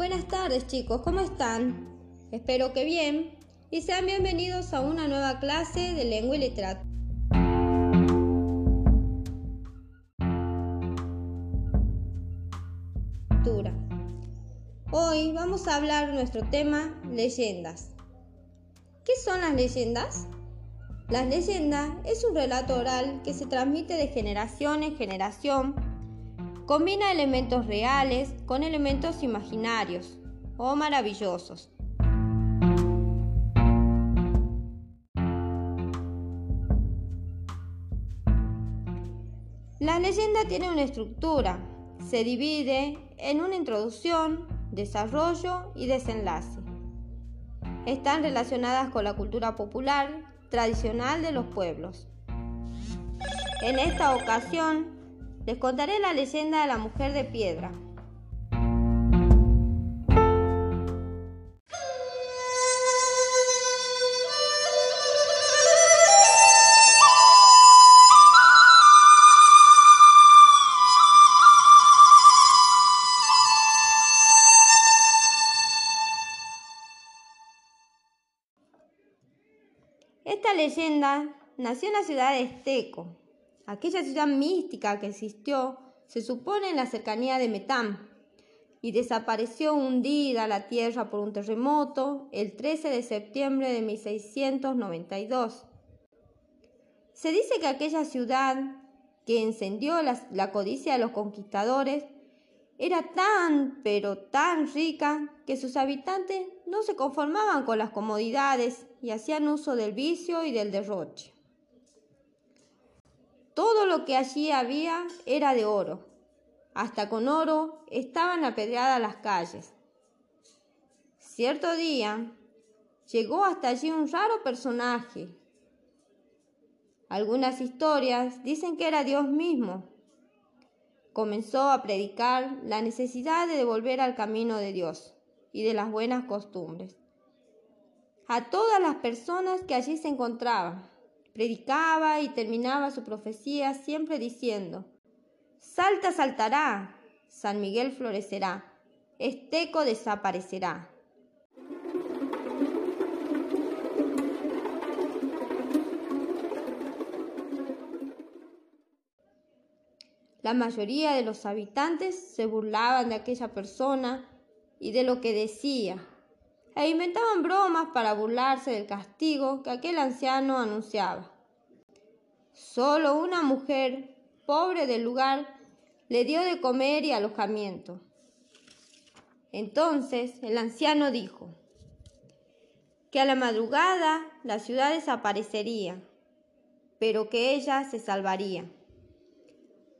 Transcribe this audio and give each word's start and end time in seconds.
Buenas 0.00 0.26
tardes 0.28 0.66
chicos, 0.66 1.02
¿cómo 1.02 1.20
están? 1.20 1.86
Espero 2.32 2.72
que 2.72 2.86
bien 2.86 3.36
y 3.70 3.82
sean 3.82 4.06
bienvenidos 4.06 4.72
a 4.72 4.80
una 4.80 5.06
nueva 5.06 5.40
clase 5.40 5.92
de 5.92 6.06
lengua 6.06 6.36
y 6.36 6.38
literatura. 6.38 6.86
Hoy 14.90 15.32
vamos 15.32 15.68
a 15.68 15.76
hablar 15.76 16.14
nuestro 16.14 16.48
tema 16.48 16.98
leyendas. 17.10 17.90
¿Qué 19.04 19.12
son 19.22 19.42
las 19.42 19.52
leyendas? 19.52 20.28
Las 21.10 21.26
leyendas 21.26 21.90
es 22.06 22.24
un 22.24 22.34
relato 22.34 22.74
oral 22.74 23.20
que 23.22 23.34
se 23.34 23.44
transmite 23.44 23.92
de 23.98 24.08
generación 24.08 24.82
en 24.82 24.96
generación. 24.96 25.89
Combina 26.70 27.10
elementos 27.10 27.66
reales 27.66 28.32
con 28.46 28.62
elementos 28.62 29.24
imaginarios 29.24 30.20
o 30.56 30.76
maravillosos. 30.76 31.68
La 39.80 39.98
leyenda 39.98 40.44
tiene 40.46 40.70
una 40.70 40.82
estructura. 40.82 41.58
Se 42.08 42.22
divide 42.22 43.00
en 43.18 43.40
una 43.40 43.56
introducción, 43.56 44.46
desarrollo 44.70 45.72
y 45.74 45.88
desenlace. 45.88 46.60
Están 47.84 48.22
relacionadas 48.22 48.90
con 48.90 49.02
la 49.02 49.14
cultura 49.14 49.56
popular 49.56 50.22
tradicional 50.50 51.20
de 51.20 51.32
los 51.32 51.46
pueblos. 51.46 52.06
En 53.60 53.80
esta 53.80 54.14
ocasión 54.14 54.99
les 55.46 55.56
contaré 55.58 55.98
la 55.98 56.12
leyenda 56.12 56.62
de 56.62 56.68
la 56.68 56.76
mujer 56.76 57.12
de 57.12 57.24
piedra. 57.24 57.72
Esta 80.24 80.54
leyenda 80.54 81.28
nació 81.56 81.88
en 81.88 81.94
la 81.94 82.02
ciudad 82.02 82.32
de 82.32 82.42
Esteco, 82.42 83.19
aquella 83.70 84.02
ciudad 84.02 84.26
mística 84.26 84.98
que 84.98 85.06
existió, 85.06 85.78
se 86.06 86.22
supone, 86.22 86.70
en 86.70 86.76
la 86.76 86.86
cercanía 86.86 87.38
de 87.38 87.48
Metam, 87.48 88.08
y 88.82 88.90
desapareció 88.90 89.74
hundida 89.74 90.48
la 90.48 90.66
tierra 90.66 91.08
por 91.08 91.20
un 91.20 91.32
terremoto 91.32 92.28
el 92.32 92.56
13 92.56 92.88
de 92.88 93.02
septiembre 93.04 93.72
de 93.72 93.82
1692. 93.82 95.66
Se 97.12 97.30
dice 97.30 97.60
que 97.60 97.68
aquella 97.68 98.04
ciudad, 98.04 98.56
que 99.24 99.40
encendió 99.40 100.02
la, 100.02 100.20
la 100.32 100.50
codicia 100.50 100.94
de 100.94 100.98
los 100.98 101.12
conquistadores, 101.12 102.04
era 102.76 103.12
tan, 103.14 103.82
pero 103.84 104.18
tan 104.18 104.72
rica 104.72 105.32
que 105.46 105.56
sus 105.56 105.76
habitantes 105.76 106.48
no 106.66 106.82
se 106.82 106.96
conformaban 106.96 107.64
con 107.64 107.78
las 107.78 107.90
comodidades 107.90 108.86
y 109.00 109.10
hacían 109.10 109.46
uso 109.46 109.76
del 109.76 109.92
vicio 109.92 110.44
y 110.44 110.50
del 110.50 110.72
derroche. 110.72 111.34
Todo 113.60 113.84
lo 113.84 114.06
que 114.06 114.16
allí 114.16 114.50
había 114.50 115.06
era 115.26 115.52
de 115.52 115.66
oro. 115.66 116.06
Hasta 116.72 117.10
con 117.10 117.28
oro 117.28 117.84
estaban 117.90 118.42
apedreadas 118.46 118.98
las 119.02 119.16
calles. 119.16 119.74
Cierto 121.18 121.76
día 121.76 122.32
llegó 123.12 123.44
hasta 123.44 123.68
allí 123.68 123.90
un 123.90 124.10
raro 124.10 124.42
personaje. 124.42 125.28
Algunas 127.10 127.60
historias 127.60 128.42
dicen 128.44 128.78
que 128.78 128.88
era 128.88 129.04
Dios 129.04 129.28
mismo, 129.28 129.84
comenzó 131.12 131.70
a 131.70 131.82
predicar 131.82 132.60
la 132.64 132.80
necesidad 132.80 133.46
de 133.46 133.56
devolver 133.56 134.00
al 134.00 134.14
camino 134.14 134.56
de 134.56 134.72
Dios 134.72 135.12
y 135.52 135.64
de 135.64 135.74
las 135.74 135.90
buenas 135.90 136.24
costumbres. 136.24 136.96
A 138.26 138.48
todas 138.48 138.80
las 138.80 138.94
personas 138.94 139.60
que 139.60 139.74
allí 139.74 139.98
se 139.98 140.08
encontraban, 140.08 140.88
predicaba 141.32 142.20
y 142.20 142.28
terminaba 142.30 142.90
su 142.90 143.04
profecía 143.04 143.74
siempre 143.74 144.18
diciendo, 144.18 144.84
Salta 145.58 146.12
saltará, 146.12 146.96
San 147.28 147.60
Miguel 147.60 147.92
florecerá, 147.92 148.64
Esteco 149.18 149.84
desaparecerá. 149.84 150.90
La 160.42 160.54
mayoría 160.54 161.12
de 161.12 161.22
los 161.22 161.44
habitantes 161.44 162.18
se 162.18 162.46
burlaban 162.46 163.10
de 163.10 163.14
aquella 163.14 163.48
persona 163.48 164.26
y 164.78 164.92
de 164.92 165.04
lo 165.04 165.20
que 165.20 165.34
decía, 165.34 166.04
e 166.74 166.88
inventaban 166.88 167.42
bromas 167.42 167.88
para 167.92 168.14
burlarse 168.14 168.70
del 168.70 168.86
castigo 168.86 169.62
que 169.62 169.70
aquel 169.70 169.98
anciano 169.98 170.58
anunciaba. 170.58 171.30
Solo 172.52 173.18
una 173.18 173.42
mujer, 173.42 174.16
pobre 174.46 174.86
del 174.86 175.02
lugar, 175.02 175.58
le 176.08 176.24
dio 176.24 176.40
de 176.42 176.60
comer 176.60 177.04
y 177.04 177.12
alojamiento. 177.12 178.00
Entonces 179.52 180.42
el 180.42 180.58
anciano 180.58 181.10
dijo 181.10 181.54
que 183.10 183.20
a 183.20 183.24
la 183.24 183.34
madrugada 183.34 184.24
la 184.44 184.58
ciudad 184.58 184.92
desaparecería, 184.92 186.00
pero 186.98 187.28
que 187.28 187.54
ella 187.54 187.88
se 187.90 187.98
salvaría. 187.98 188.70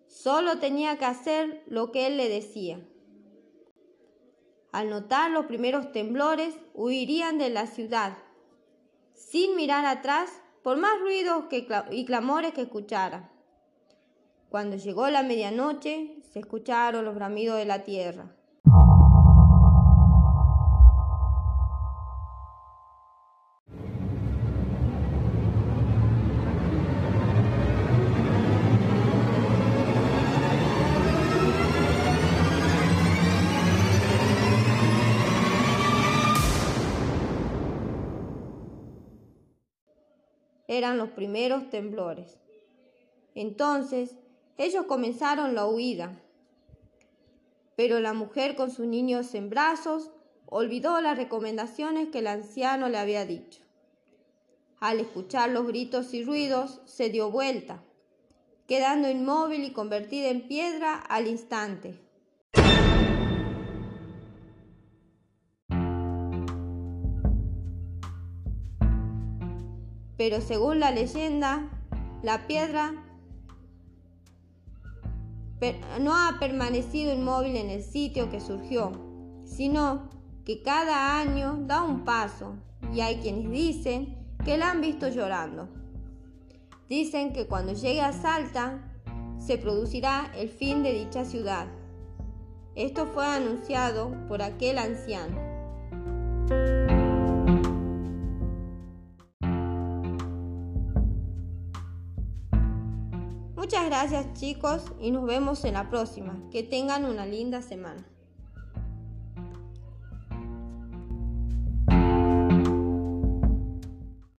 Solo 0.06 0.58
tenía 0.58 0.98
que 0.98 1.04
hacer 1.04 1.62
lo 1.66 1.92
que 1.92 2.06
él 2.06 2.16
le 2.16 2.28
decía. 2.28 2.80
Al 4.72 4.88
notar 4.88 5.30
los 5.30 5.46
primeros 5.46 5.92
temblores, 5.92 6.54
huirían 6.74 7.38
de 7.38 7.50
la 7.50 7.66
ciudad, 7.66 8.16
sin 9.14 9.56
mirar 9.56 9.84
atrás, 9.84 10.30
por 10.62 10.76
más 10.76 11.00
ruidos 11.00 11.44
y 11.90 12.04
clamores 12.04 12.52
que 12.52 12.62
escuchara. 12.62 13.30
Cuando 14.48 14.76
llegó 14.76 15.08
la 15.08 15.22
medianoche, 15.22 16.16
se 16.32 16.40
escucharon 16.40 17.04
los 17.04 17.14
bramidos 17.14 17.56
de 17.56 17.64
la 17.64 17.84
tierra. 17.84 18.34
Eran 40.70 40.98
los 40.98 41.10
primeros 41.10 41.68
temblores. 41.68 42.38
Entonces 43.34 44.14
ellos 44.56 44.86
comenzaron 44.86 45.56
la 45.56 45.66
huida, 45.66 46.22
pero 47.74 47.98
la 47.98 48.12
mujer 48.12 48.54
con 48.54 48.70
sus 48.70 48.86
niños 48.86 49.34
en 49.34 49.50
brazos 49.50 50.12
olvidó 50.46 51.00
las 51.00 51.16
recomendaciones 51.16 52.10
que 52.10 52.20
el 52.20 52.28
anciano 52.28 52.88
le 52.88 52.98
había 52.98 53.26
dicho. 53.26 53.62
Al 54.78 55.00
escuchar 55.00 55.50
los 55.50 55.66
gritos 55.66 56.14
y 56.14 56.22
ruidos, 56.22 56.80
se 56.84 57.08
dio 57.08 57.32
vuelta, 57.32 57.82
quedando 58.68 59.10
inmóvil 59.10 59.64
y 59.64 59.72
convertida 59.72 60.28
en 60.28 60.46
piedra 60.46 60.94
al 60.94 61.26
instante. 61.26 61.98
Pero 70.20 70.42
según 70.42 70.80
la 70.80 70.90
leyenda, 70.90 71.70
la 72.22 72.46
piedra 72.46 72.92
no 75.98 76.14
ha 76.14 76.38
permanecido 76.38 77.14
inmóvil 77.14 77.56
en 77.56 77.70
el 77.70 77.82
sitio 77.82 78.28
que 78.28 78.38
surgió, 78.38 78.92
sino 79.46 80.10
que 80.44 80.62
cada 80.62 81.18
año 81.18 81.60
da 81.62 81.82
un 81.82 82.04
paso 82.04 82.56
y 82.92 83.00
hay 83.00 83.16
quienes 83.20 83.50
dicen 83.50 84.18
que 84.44 84.58
la 84.58 84.72
han 84.72 84.82
visto 84.82 85.08
llorando. 85.08 85.70
Dicen 86.86 87.32
que 87.32 87.46
cuando 87.46 87.72
llegue 87.72 88.02
a 88.02 88.12
Salta 88.12 88.92
se 89.38 89.56
producirá 89.56 90.30
el 90.36 90.50
fin 90.50 90.82
de 90.82 90.92
dicha 90.92 91.24
ciudad. 91.24 91.66
Esto 92.74 93.06
fue 93.06 93.26
anunciado 93.26 94.12
por 94.28 94.42
aquel 94.42 94.76
anciano. 94.76 95.40
Muchas 103.70 103.86
gracias 103.86 104.32
chicos 104.32 104.82
y 104.98 105.12
nos 105.12 105.24
vemos 105.24 105.64
en 105.64 105.74
la 105.74 105.88
próxima. 105.90 106.36
Que 106.50 106.64
tengan 106.64 107.04
una 107.04 107.24
linda 107.24 107.62
semana. 107.62 108.04